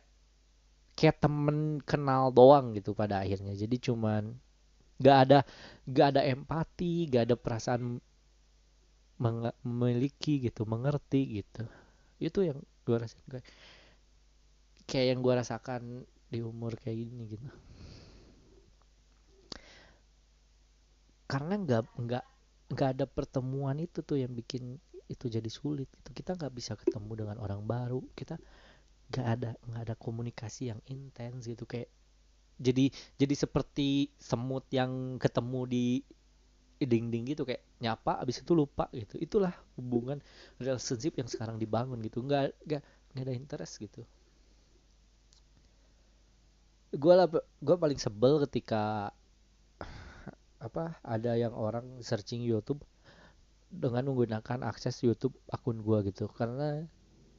kayak 0.97 1.17
temen 1.25 1.81
kenal 1.85 2.33
doang 2.33 2.77
gitu 2.77 2.93
pada 2.93 3.25
akhirnya. 3.25 3.53
Jadi 3.57 3.77
cuman 3.81 4.33
nggak 5.03 5.19
ada 5.29 5.39
nggak 5.89 6.07
ada 6.15 6.23
empati 6.23 7.11
nggak 7.11 7.25
ada 7.27 7.37
perasaan 7.37 7.99
memiliki 9.63 10.43
gitu 10.43 10.67
mengerti 10.67 11.43
gitu. 11.43 11.63
Itu 12.19 12.43
yang 12.43 12.59
gue 12.83 12.97
rasain 12.99 13.23
kayak 13.31 13.47
kayak 14.91 15.07
yang 15.15 15.21
gue 15.23 15.35
rasakan 15.35 15.83
di 16.33 16.41
umur 16.43 16.75
kayak 16.81 16.97
gini 17.07 17.23
gitu. 17.31 17.49
Karena 21.31 21.55
nggak 21.57 21.83
nggak 21.97 22.25
nggak 22.73 22.89
ada 22.99 23.05
pertemuan 23.05 23.77
itu 23.77 24.01
tuh 24.01 24.17
yang 24.17 24.33
bikin 24.33 24.81
itu 25.13 25.29
jadi 25.29 25.51
sulit 25.53 25.93
itu 25.93 26.11
kita 26.17 26.33
nggak 26.41 26.53
bisa 26.57 26.73
ketemu 26.73 27.13
dengan 27.25 27.37
orang 27.45 27.61
baru. 27.61 28.01
Kita 28.17 28.41
nggak 29.13 29.27
ada 29.29 29.51
nggak 29.69 29.83
ada 29.93 29.95
komunikasi 30.01 30.73
yang 30.73 30.81
intens 30.89 31.45
gitu. 31.45 31.69
Kayak 31.69 31.93
jadi 32.57 32.89
jadi 33.21 33.35
seperti 33.37 34.09
semut 34.17 34.65
yang 34.73 35.21
ketemu 35.21 35.61
di 35.69 35.87
dinding 36.81 37.37
gitu. 37.37 37.45
Kayak 37.45 37.61
nyapa 37.85 38.25
abis 38.25 38.41
itu 38.41 38.57
lupa 38.57 38.89
gitu. 38.97 39.21
Itulah 39.21 39.53
hubungan 39.77 40.25
relationship 40.57 41.13
yang 41.21 41.29
sekarang 41.29 41.61
dibangun 41.61 42.01
gitu. 42.01 42.25
Nggak 42.25 42.57
nggak 42.65 42.83
nggak 43.13 43.25
ada 43.29 43.35
interest 43.37 43.85
gitu. 43.85 44.01
Gue 46.93 47.15
lah 47.17 47.29
gue 47.61 47.77
paling 47.77 48.01
sebel 48.01 48.41
ketika 48.49 49.13
apa 50.63 51.03
ada 51.03 51.35
yang 51.35 51.53
orang 51.59 51.99
searching 51.99 52.47
YouTube 52.47 52.79
dengan 53.73 54.07
menggunakan 54.07 54.63
akses 54.63 55.03
YouTube 55.03 55.35
akun 55.51 55.83
gua 55.83 56.07
gitu 56.07 56.31
karena 56.31 56.87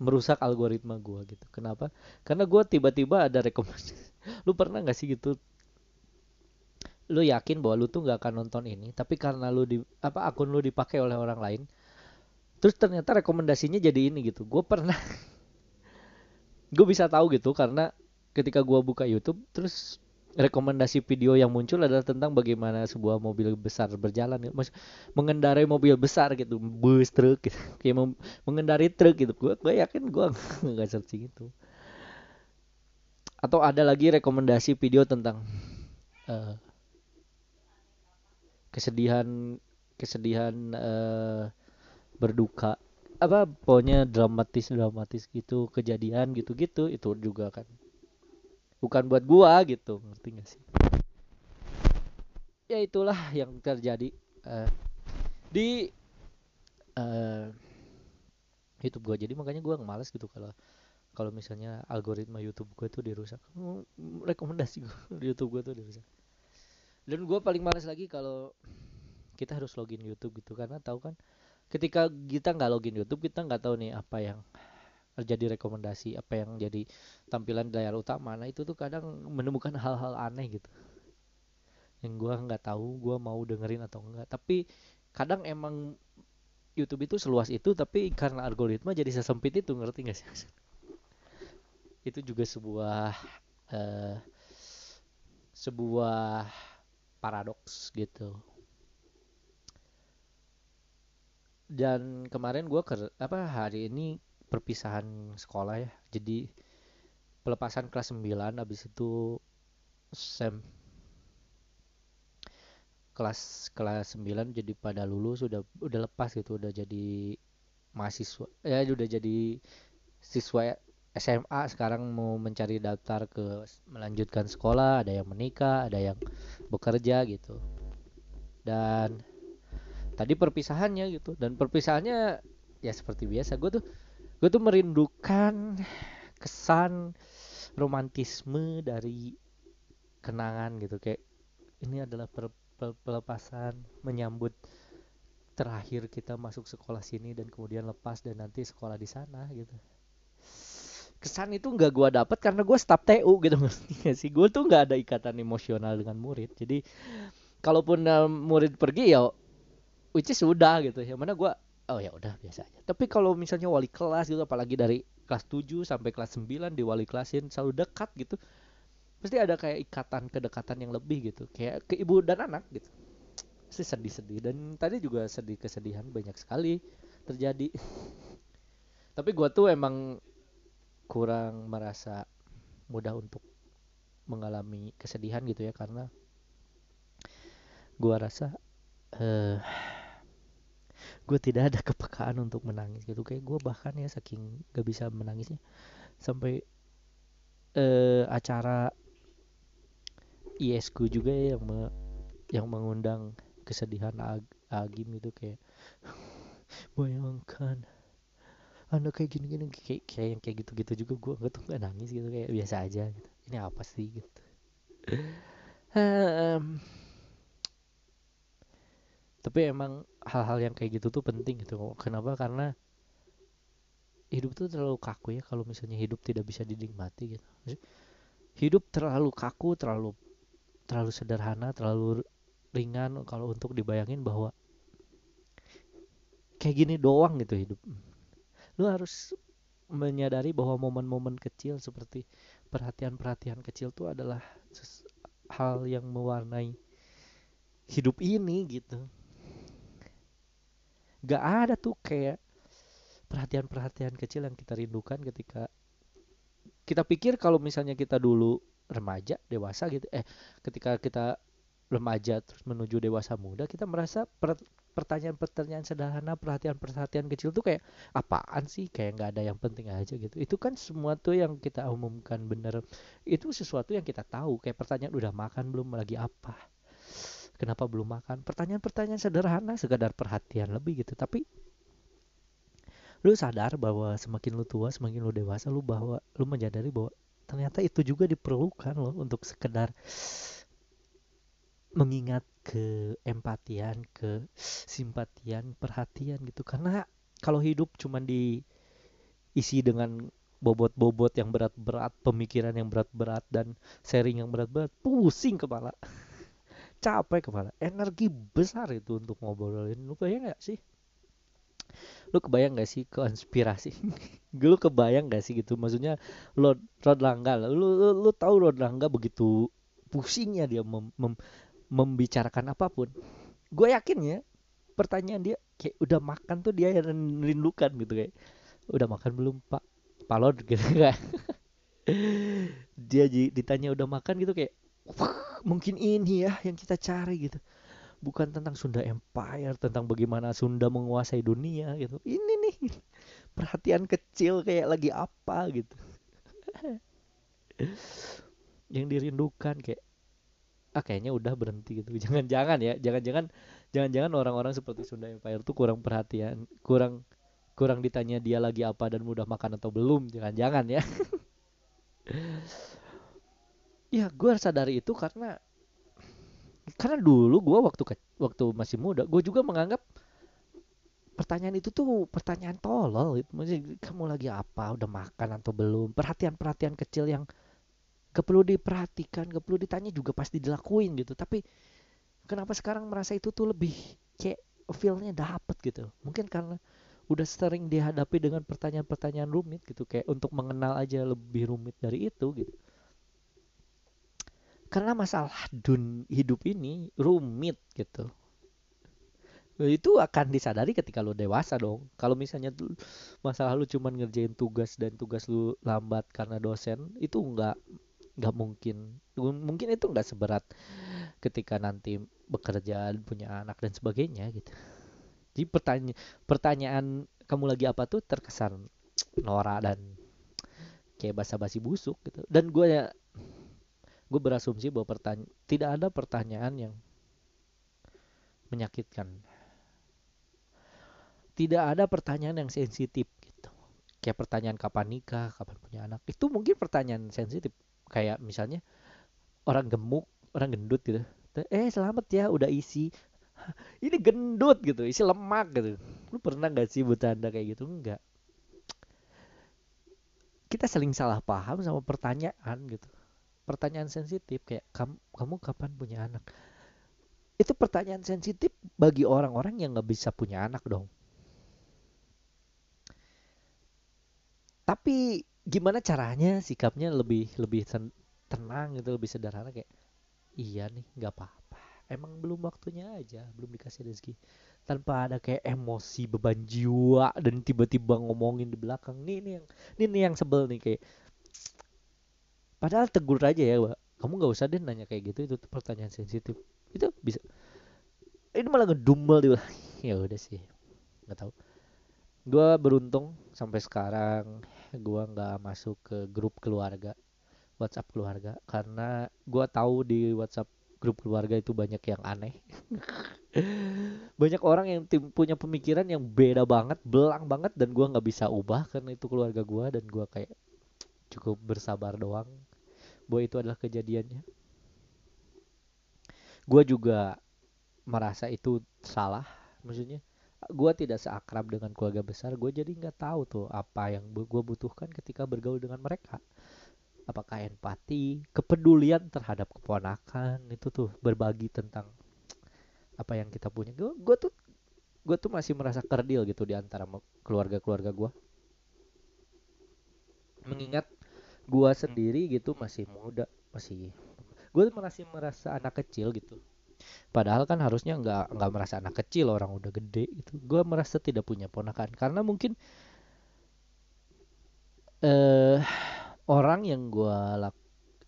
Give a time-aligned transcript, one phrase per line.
[0.01, 1.48] merusak algoritma gua gitu.
[1.53, 1.88] Kenapa?
[2.27, 3.96] Karena gua tiba-tiba ada rekomendasi.
[4.46, 5.39] Lu pernah nggak sih gitu?
[7.13, 10.50] Lu yakin bahwa lu tuh nggak akan nonton ini, tapi karena lu di apa akun
[10.50, 11.62] lu dipakai oleh orang lain,
[12.63, 14.48] terus ternyata rekomendasinya jadi ini gitu.
[14.48, 14.96] Gue pernah,
[16.75, 17.92] gue bisa tahu gitu karena
[18.34, 20.01] ketika gua buka YouTube, terus
[20.34, 24.74] rekomendasi video yang muncul adalah tentang bagaimana sebuah mobil besar berjalan Mas,
[25.13, 26.58] mengendarai mobil besar gitu.
[26.58, 27.58] Bus truk gitu.
[27.82, 29.34] kayak mengendarai truk gitu.
[29.38, 30.25] Gue gue yakin gue
[30.74, 31.46] nggak searching itu.
[33.38, 35.44] Atau ada lagi rekomendasi video tentang
[36.32, 36.56] uh,
[38.74, 39.60] kesedihan
[40.00, 41.44] kesedihan uh,
[42.18, 42.80] berduka.
[43.22, 47.63] Apa pokoknya dramatis dramatis gitu kejadian gitu gitu itu juga kan
[48.84, 50.63] bukan buat gua gitu ngerti gak sih?
[52.68, 54.12] Ya itulah yang terjadi
[54.44, 54.68] uh,
[55.48, 55.88] di
[57.00, 57.48] uh,
[58.84, 59.16] YouTube gua.
[59.16, 60.52] Jadi makanya gua males gitu kalau
[61.16, 63.40] kalau misalnya algoritma YouTube gua tuh dirusak.
[64.28, 64.84] Rekomendasi
[65.32, 66.04] YouTube gua tuh dirusak.
[67.08, 68.52] Dan gua paling males lagi kalau
[69.40, 70.60] kita harus login YouTube gitu.
[70.60, 71.16] Karena tahu kan
[71.72, 74.40] ketika kita nggak login YouTube kita nggak tahu nih apa yang
[75.22, 76.89] jadi rekomendasi apa yang jadi
[77.29, 78.34] tampilan di layar utama.
[78.34, 80.70] Nah itu tuh kadang menemukan hal-hal aneh gitu.
[82.01, 84.65] Yang gue nggak tahu gue mau dengerin atau enggak tapi
[85.13, 85.93] kadang emang
[86.74, 90.29] YouTube itu seluas itu tapi karena algoritma jadi sesempit itu ngerti gak sih?
[92.10, 93.13] Itu juga sebuah
[93.70, 94.17] uh,
[95.53, 96.50] sebuah
[97.22, 98.34] paradoks gitu.
[101.70, 104.20] Dan kemarin gue ke apa hari ini
[104.53, 105.89] perpisahan sekolah ya.
[106.13, 106.45] Jadi
[107.41, 109.41] pelepasan kelas 9 habis itu
[110.13, 110.62] sem
[113.17, 117.38] kelas kelas 9 jadi pada lulus udah udah lepas gitu udah jadi
[117.93, 119.62] mahasiswa ya udah jadi
[120.22, 120.77] siswa
[121.13, 126.17] SMA sekarang mau mencari daftar ke melanjutkan sekolah ada yang menikah ada yang
[126.74, 127.62] bekerja gitu.
[128.65, 129.22] Dan
[130.17, 131.38] tadi perpisahannya gitu.
[131.38, 132.41] Dan perpisahannya
[132.81, 133.83] ya seperti biasa gue tuh
[134.44, 135.80] gue tuh merindukan
[136.36, 137.16] kesan
[137.80, 139.32] romantisme dari
[140.20, 141.00] kenangan gitu.
[141.00, 141.24] Kayak
[141.88, 142.28] ini adalah
[143.08, 144.52] pelepasan menyambut
[145.56, 149.80] terakhir kita masuk sekolah sini dan kemudian lepas dan nanti sekolah di sana gitu.
[151.24, 153.56] Kesan itu nggak gue dapet karena gue staf TU gitu.
[153.64, 154.28] Ngerti sih?
[154.28, 156.52] Gue tuh nggak ada ikatan emosional dengan murid.
[156.60, 156.84] Jadi
[157.64, 159.24] kalaupun uh, murid pergi ya
[160.12, 161.00] which is sudah gitu.
[161.00, 161.52] Yang mana gue
[161.92, 162.80] oh ya udah biasa aja.
[162.86, 167.08] Tapi kalau misalnya wali kelas gitu apalagi dari kelas 7 sampai kelas 9 di wali
[167.08, 168.36] kelasin selalu dekat gitu
[169.24, 171.48] pasti ada kayak ikatan kedekatan yang lebih gitu.
[171.52, 172.92] Kayak ke ibu dan anak gitu.
[173.72, 174.40] Pasti sedih-sedih.
[174.44, 176.84] Dan tadi juga sedih kesedihan banyak sekali
[177.24, 177.72] terjadi.
[179.18, 180.20] Tapi gue tuh emang
[181.08, 182.28] kurang merasa
[182.92, 183.44] mudah untuk
[184.28, 186.08] mengalami kesedihan gitu ya karena
[188.00, 188.56] gua rasa
[189.20, 189.60] uh,
[191.24, 193.22] gue tidak ada kepekaan untuk menangis gitu.
[193.24, 195.60] Kayak gue bahkan ya saking gak bisa menangisnya
[196.20, 196.63] sampai
[197.75, 198.92] uh, acara
[200.62, 201.80] ISku juga ya yang me,
[202.53, 203.34] yang mengundang
[203.65, 205.60] kesedihan Ag Agim itu kayak
[206.98, 207.82] bayangkan
[208.94, 211.82] anda kayak gini gini kayak kayak yang kayak gitu gitu juga gue nggak tuh nggak
[211.82, 213.30] nangis gitu kayak biasa aja gitu.
[213.50, 214.08] Ini apa sih?
[214.22, 214.42] gitu.
[215.94, 216.82] Um,
[219.44, 221.76] tapi emang hal-hal yang kayak gitu tuh penting gitu.
[222.00, 222.40] Kenapa?
[222.40, 222.72] Karena
[224.32, 227.46] hidup tuh terlalu kaku ya kalau misalnya hidup tidak bisa dinikmati gitu.
[228.56, 230.16] Hidup terlalu kaku terlalu
[230.88, 232.24] terlalu sederhana terlalu
[232.72, 234.56] ringan kalau untuk dibayangin bahwa
[236.58, 237.80] kayak gini doang gitu hidup.
[238.80, 239.36] Lu harus
[239.92, 242.24] menyadari bahwa momen-momen kecil seperti
[242.72, 244.40] perhatian-perhatian kecil itu adalah
[245.51, 246.74] hal yang mewarnai
[247.92, 249.06] hidup ini gitu
[251.24, 252.38] gak ada tuh kayak
[253.31, 255.72] perhatian-perhatian kecil yang kita rindukan ketika
[256.83, 258.59] kita pikir kalau misalnya kita dulu
[258.92, 260.27] remaja dewasa gitu eh
[260.59, 261.40] ketika kita
[261.88, 264.59] remaja terus menuju dewasa muda kita merasa per,
[264.94, 267.81] pertanyaan-pertanyaan sederhana, perhatian-perhatian kecil tuh kayak
[268.14, 268.88] apaan sih?
[268.88, 270.38] Kayak nggak ada yang penting aja gitu.
[270.38, 272.86] Itu kan semua tuh yang kita umumkan bener.
[273.25, 274.62] Itu sesuatu yang kita tahu.
[274.62, 275.98] Kayak pertanyaan udah makan belum?
[275.98, 276.53] Lagi apa?
[277.57, 278.42] Kenapa belum makan?
[278.42, 281.13] Pertanyaan-pertanyaan sederhana, sekadar perhatian lebih gitu.
[281.13, 281.46] Tapi
[283.24, 287.13] lu sadar bahwa semakin lu tua, semakin lu dewasa, lu bahwa lu menyadari bahwa
[287.48, 289.96] ternyata itu juga diperlukan loh untuk sekedar
[291.94, 296.66] mengingat ke empatian, ke simpatian, perhatian gitu.
[296.66, 297.05] Karena
[297.39, 300.27] kalau hidup cuma diisi dengan
[300.63, 305.92] bobot-bobot yang berat-berat, pemikiran yang berat-berat dan sharing yang berat-berat, pusing kepala.
[307.03, 307.70] Capek kepala.
[307.83, 310.00] Energi besar itu untuk ngobrolin.
[310.07, 310.79] Lu kebayang gak sih?
[312.31, 313.92] Lu kebayang gak sih konspirasi?
[314.72, 315.75] lu kebayang gak sih gitu?
[315.75, 316.16] Maksudnya
[316.55, 319.68] Lord Rod Langga, lu, lu, lu tahu Rod Langga begitu
[320.13, 321.33] pusingnya dia mem, mem,
[321.89, 323.09] membicarakan apa pun
[323.74, 324.37] gue yakin ya
[324.94, 327.09] pertanyaan dia kayak udah makan tuh dia yang
[327.42, 328.33] rindukan gitu kayak
[328.94, 329.81] udah makan belum pak
[330.29, 331.18] palon gitu kan
[332.94, 334.74] dia ditanya udah makan gitu kayak
[335.68, 337.59] mungkin ini ya yang kita cari gitu.
[338.24, 342.24] Bukan tentang Sunda Empire tentang bagaimana Sunda menguasai dunia gitu.
[342.24, 342.75] Ini nih
[343.51, 345.96] perhatian kecil kayak lagi apa gitu.
[348.94, 350.01] Yang dirindukan kayak
[350.94, 352.16] ah kayaknya udah berhenti gitu.
[352.24, 353.51] Jangan-jangan ya jangan-jangan
[353.92, 357.27] jangan-jangan orang-orang seperti Sunda Empire tuh kurang perhatian kurang
[357.74, 360.31] kurang ditanya dia lagi apa dan mudah makan atau belum.
[360.31, 361.03] Jangan-jangan ya
[364.14, 365.58] ya gue sadari itu karena
[367.00, 368.04] karena dulu gue waktu
[368.38, 370.02] waktu masih muda gue juga menganggap
[371.34, 373.42] pertanyaan itu tuh pertanyaan tolol.
[373.42, 373.50] Gitu.
[373.58, 374.94] Maksudnya, kamu lagi apa?
[374.94, 376.14] Udah makan atau belum?
[376.14, 377.44] Perhatian-perhatian kecil yang
[378.34, 381.34] gak perlu diperhatikan gak perlu ditanya juga pasti dilakuin gitu.
[381.34, 381.62] Tapi
[382.46, 383.94] kenapa sekarang merasa itu tuh lebih
[384.38, 384.62] kayak
[384.94, 386.06] feelnya dapet gitu?
[386.22, 386.78] Mungkin karena
[387.32, 392.52] udah sering dihadapi dengan pertanyaan-pertanyaan rumit gitu kayak untuk mengenal aja lebih rumit dari itu
[392.52, 392.76] gitu
[394.94, 398.29] karena masalah dun hidup ini rumit gitu.
[399.82, 402.06] Itu akan disadari ketika lu dewasa dong.
[402.14, 402.94] Kalau misalnya tuh
[403.42, 407.74] masalah lu cuman ngerjain tugas dan tugas lu lambat karena dosen itu enggak
[408.38, 409.18] nggak mungkin.
[409.42, 410.62] Mungkin itu nggak seberat
[411.42, 414.70] ketika nanti bekerja punya anak dan sebagainya gitu.
[415.58, 417.06] Jadi pertanyaan pertanyaan
[417.50, 418.86] kamu lagi apa tuh terkesan
[419.42, 419.98] norak dan
[421.18, 422.46] kayak basa-basi busuk gitu.
[422.46, 423.10] Dan gue ya
[424.33, 426.93] gue berasumsi bahwa pertanyaan tidak ada pertanyaan yang
[428.74, 429.29] menyakitkan.
[431.53, 433.69] Tidak ada pertanyaan yang sensitif gitu.
[434.25, 436.25] Kayak pertanyaan kapan nikah kapan punya anak.
[436.25, 437.69] Itu mungkin pertanyaan sensitif.
[438.09, 438.81] Kayak misalnya
[439.69, 440.25] orang gemuk
[440.57, 441.22] orang gendut gitu.
[441.69, 443.13] Eh selamat ya udah isi.
[444.05, 445.05] Ini gendut gitu.
[445.05, 446.01] Isi lemak gitu.
[446.33, 447.85] Lu pernah gak sih bertanda kayak gitu?
[447.85, 448.17] Enggak
[450.74, 453.05] kita saling salah paham sama pertanyaan gitu
[453.64, 456.44] pertanyaan sensitif kayak kamu kamu kapan punya anak?
[457.56, 461.08] Itu pertanyaan sensitif bagi orang-orang yang nggak bisa punya anak dong.
[464.84, 467.88] Tapi gimana caranya sikapnya lebih lebih
[468.52, 469.88] tenang gitu lebih sederhana kayak
[470.60, 471.80] iya nih nggak apa-apa.
[472.12, 474.36] Emang belum waktunya aja belum dikasih rezeki.
[474.84, 480.06] Tanpa ada kayak emosi beban jiwa dan tiba-tiba ngomongin di belakang nih ini yang ini
[480.12, 481.02] nih yang sebel nih kayak
[482.83, 483.96] padahal tegur aja ya Mbak.
[484.19, 486.59] kamu nggak usah deh nanya kayak gitu itu pertanyaan sensitif.
[486.91, 487.39] Itu bisa.
[488.51, 489.48] Ini malah ngedumel di
[490.11, 490.59] ya udah sih.
[491.24, 491.51] Nggak tahu.
[492.43, 494.59] Gue beruntung sampai sekarang
[494.91, 497.15] gue nggak masuk ke grup keluarga
[497.79, 498.59] WhatsApp keluarga.
[498.67, 500.67] Karena gue tahu di WhatsApp
[501.00, 502.59] grup keluarga itu banyak yang aneh.
[504.41, 508.50] Banyak orang yang tim punya pemikiran yang beda banget belang banget dan gua nggak bisa
[508.50, 510.50] ubah karena itu keluarga gua dan gua kayak
[511.29, 512.50] cukup bersabar doang
[513.29, 514.42] bahwa itu adalah kejadiannya
[516.68, 517.20] gua juga
[518.03, 519.48] merasa itu salah
[519.83, 520.20] maksudnya
[520.72, 525.12] gua tidak seakrab dengan keluarga besar gue jadi nggak tahu tuh apa yang gue butuhkan
[525.12, 526.40] ketika bergaul dengan mereka
[527.27, 532.07] apakah empati, kepedulian terhadap keponakan itu tuh berbagi tentang
[533.16, 533.96] apa yang kita punya.
[533.96, 534.51] Gue gue tuh
[535.24, 537.07] gue tuh masih merasa kerdil gitu di antara
[537.46, 538.29] keluarga-keluarga gue.
[540.68, 541.07] Mengingat
[541.68, 543.46] gue sendiri gitu masih muda,
[543.76, 544.12] masih
[544.74, 546.60] gue masih merasa anak kecil gitu.
[547.36, 550.52] Padahal kan harusnya nggak nggak merasa anak kecil orang udah gede gitu.
[550.64, 552.76] Gue merasa tidak punya ponakan karena mungkin
[555.24, 555.80] eh
[556.58, 557.76] orang yang gue lak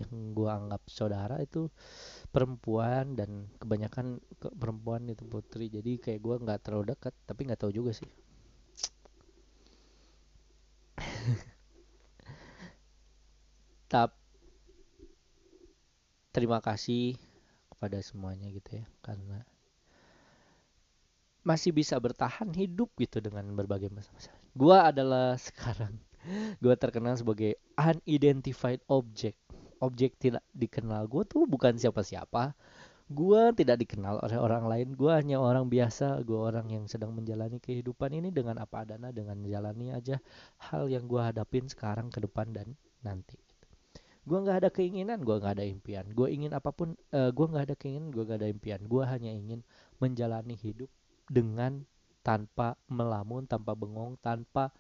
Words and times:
yang 0.01 0.13
gue 0.37 0.49
anggap 0.59 0.81
saudara 0.91 1.35
itu 1.47 1.61
perempuan 2.33 3.05
dan 3.19 3.47
kebanyakan 3.61 4.07
ke 4.41 4.47
perempuan 4.61 5.01
itu 5.13 5.23
putri 5.33 5.65
jadi 5.71 5.91
kayak 6.03 6.19
gue 6.25 6.35
nggak 6.43 6.59
terlalu 6.65 6.85
dekat 6.95 7.13
tapi 7.29 7.41
nggak 7.47 7.61
tahu 7.63 7.71
juga 7.79 7.91
sih 7.99 8.09
tap 13.87 14.17
terima 16.35 16.59
kasih 16.59 17.15
kepada 17.71 18.01
semuanya 18.01 18.51
gitu 18.51 18.81
ya 18.81 18.85
karena 18.99 19.45
masih 21.45 21.69
bisa 21.69 21.95
bertahan 22.01 22.49
hidup 22.57 22.89
gitu 22.97 23.21
dengan 23.21 23.45
berbagai 23.53 23.93
masalah. 23.93 24.33
Gua 24.57 24.89
adalah 24.89 25.37
sekarang 25.47 26.01
gue 26.57 26.73
terkenal 26.73 27.13
sebagai 27.13 27.61
unidentified 27.77 28.81
object. 28.89 29.37
Objek 29.77 30.17
tidak 30.17 30.41
dikenal 30.57 31.05
gue 31.05 31.21
tuh 31.29 31.45
bukan 31.45 31.77
siapa-siapa. 31.77 32.57
Gue 33.05 33.53
tidak 33.53 33.85
dikenal 33.85 34.17
oleh 34.25 34.41
orang 34.41 34.65
lain 34.65 34.97
gue 34.97 35.11
hanya 35.13 35.37
orang 35.37 35.69
biasa 35.69 36.25
gue 36.25 36.33
orang 36.33 36.65
yang 36.73 36.89
sedang 36.89 37.13
menjalani 37.13 37.61
kehidupan 37.61 38.09
ini 38.17 38.33
dengan 38.33 38.57
apa 38.57 38.81
adanya 38.81 39.13
dengan 39.13 39.37
menjalani 39.37 39.93
aja 39.93 40.17
hal 40.57 40.89
yang 40.89 41.05
gue 41.05 41.21
hadapin 41.21 41.69
sekarang 41.69 42.09
ke 42.09 42.17
depan 42.17 42.49
dan 42.49 42.73
nanti 43.05 43.37
gue 44.25 44.39
nggak 44.41 44.57
ada 44.65 44.69
keinginan 44.73 45.21
gue 45.21 45.35
nggak 45.37 45.53
ada 45.61 45.65
impian. 45.65 46.05
Gue 46.11 46.33
ingin 46.33 46.51
apa 46.57 46.73
pun 46.73 46.97
uh, 47.13 47.29
eh, 47.29 47.29
gue 47.29 47.45
nggak 47.45 47.63
ada 47.71 47.75
keinginan 47.77 48.09
gue 48.09 48.23
nggak 48.25 48.39
ada 48.41 48.49
impian. 48.49 48.81
Gue 48.89 49.05
hanya 49.05 49.29
ingin 49.29 49.61
menjalani 50.01 50.57
hidup 50.57 50.89
dengan 51.29 51.85
tanpa 52.25 52.73
melamun 52.89 53.45
tanpa 53.45 53.77
bengong 53.77 54.17
tanpa 54.17 54.73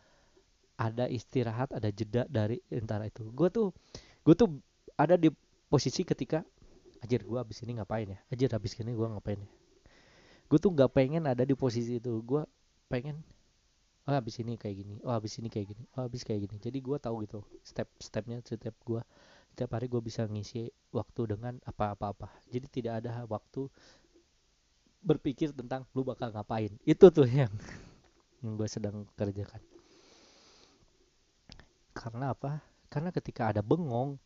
ada 0.81 1.05
istirahat 1.05 1.69
ada 1.77 1.93
jeda 1.93 2.25
dari 2.25 2.57
antara 2.73 3.05
itu. 3.05 3.29
Gue 3.31 3.53
tuh 3.53 3.69
gue 4.25 4.33
tuh 4.33 4.49
ada 4.97 5.13
di 5.13 5.29
posisi 5.69 6.01
ketika 6.01 6.41
ajar 7.05 7.21
gue 7.21 7.37
abis 7.37 7.61
ini 7.61 7.77
ngapain 7.77 8.09
ya? 8.09 8.19
Ajar 8.33 8.57
abis 8.57 8.73
ini 8.81 8.97
gue 8.97 9.07
ngapain 9.07 9.37
ya? 9.37 9.49
Gue 10.49 10.57
tuh 10.57 10.73
nggak 10.73 10.89
pengen 10.89 11.29
ada 11.29 11.45
di 11.45 11.53
posisi 11.53 12.01
itu. 12.01 12.17
Gue 12.25 12.41
pengen 12.89 13.21
oh 14.05 14.13
abis 14.13 14.41
ini 14.41 14.53
kayak 14.53 14.85
gini 14.85 14.95
oh 15.01 15.17
abis 15.17 15.41
ini 15.41 15.49
kayak 15.49 15.73
gini 15.73 15.83
oh 15.93 16.09
abis 16.09 16.25
kayak 16.25 16.49
gini. 16.49 16.57
Jadi 16.57 16.77
gue 16.81 16.97
tahu 16.97 17.29
gitu 17.29 17.45
step 17.61 17.85
stepnya 18.01 18.41
step 18.41 18.73
gue 18.81 19.01
setiap 19.55 19.79
hari 19.79 19.87
gue 19.87 20.03
bisa 20.03 20.27
ngisi 20.27 20.67
waktu 20.91 21.31
dengan 21.31 21.55
apa-apa 21.63 22.11
apa 22.11 22.27
jadi 22.51 22.67
tidak 22.67 22.93
ada 22.99 23.23
waktu 23.23 23.71
berpikir 25.05 25.53
tentang 25.53 25.85
lu 25.93 26.01
bakal 26.01 26.33
ngapain. 26.33 26.73
Itu 26.81 27.13
tuh 27.13 27.29
yang 27.29 27.53
yang 28.41 28.57
gue 28.57 28.65
sedang 28.65 29.05
kerjakan. 29.13 29.61
Karena 31.93 32.33
apa? 32.33 32.65
Karena 32.89 33.13
ketika 33.13 33.53
ada 33.53 33.61
bengong 33.61 34.17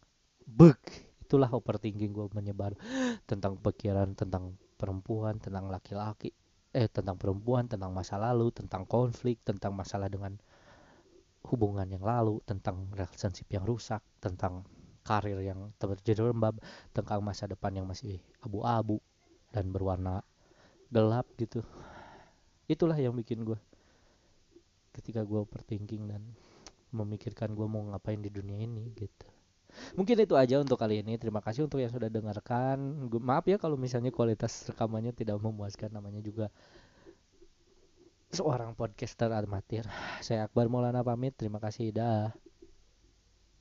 beg 0.47 0.79
itulah 1.21 1.51
overthinking 1.53 2.09
gue 2.09 2.25
menyebar 2.33 2.73
tentang 3.29 3.59
pikiran 3.59 4.17
tentang 4.17 4.57
perempuan 4.79 5.37
tentang 5.37 5.69
laki-laki 5.69 6.33
eh 6.73 6.89
tentang 6.89 7.21
perempuan 7.21 7.69
tentang 7.69 7.93
masa 7.93 8.17
lalu 8.17 8.49
tentang 8.49 8.89
konflik 8.89 9.37
tentang 9.45 9.77
masalah 9.77 10.09
dengan 10.09 10.41
hubungan 11.45 11.85
yang 11.85 12.01
lalu 12.01 12.41
tentang 12.49 12.89
relationship 12.97 13.45
yang 13.53 13.61
rusak 13.61 14.01
tentang 14.17 14.65
karir 15.09 15.41
yang 15.41 15.73
terjadi 15.81 16.29
lembab 16.29 16.61
tentang 16.93 17.25
masa 17.25 17.49
depan 17.49 17.73
yang 17.73 17.89
masih 17.89 18.21
abu-abu 18.45 19.01
dan 19.49 19.73
berwarna 19.73 20.21
gelap 20.93 21.25
gitu. 21.41 21.65
Itulah 22.69 23.01
yang 23.01 23.17
bikin 23.17 23.41
gue 23.41 23.57
ketika 24.93 25.25
gue 25.25 25.41
overthinking 25.41 26.05
dan 26.05 26.21
memikirkan 26.93 27.57
gue 27.57 27.65
mau 27.65 27.81
ngapain 27.89 28.21
di 28.21 28.29
dunia 28.29 28.61
ini 28.61 28.93
gitu. 28.93 29.25
Mungkin 29.97 30.17
itu 30.17 30.33
aja 30.33 30.61
untuk 30.61 30.81
kali 30.81 31.01
ini. 31.05 31.17
Terima 31.17 31.41
kasih 31.41 31.65
untuk 31.65 31.81
yang 31.81 31.93
sudah 31.93 32.09
dengarkan. 32.09 33.09
Gue 33.09 33.21
maaf 33.21 33.45
ya 33.45 33.61
kalau 33.61 33.77
misalnya 33.77 34.09
kualitas 34.09 34.65
rekamannya 34.69 35.13
tidak 35.13 35.37
memuaskan. 35.37 35.93
Namanya 35.93 36.21
juga 36.25 36.49
seorang 38.33 38.73
podcaster 38.73 39.29
amatir. 39.29 39.85
Saya 40.25 40.49
Akbar 40.49 40.69
Maulana 40.69 41.05
pamit. 41.05 41.37
Terima 41.37 41.61
kasih. 41.61 41.93
Dah 41.93 42.33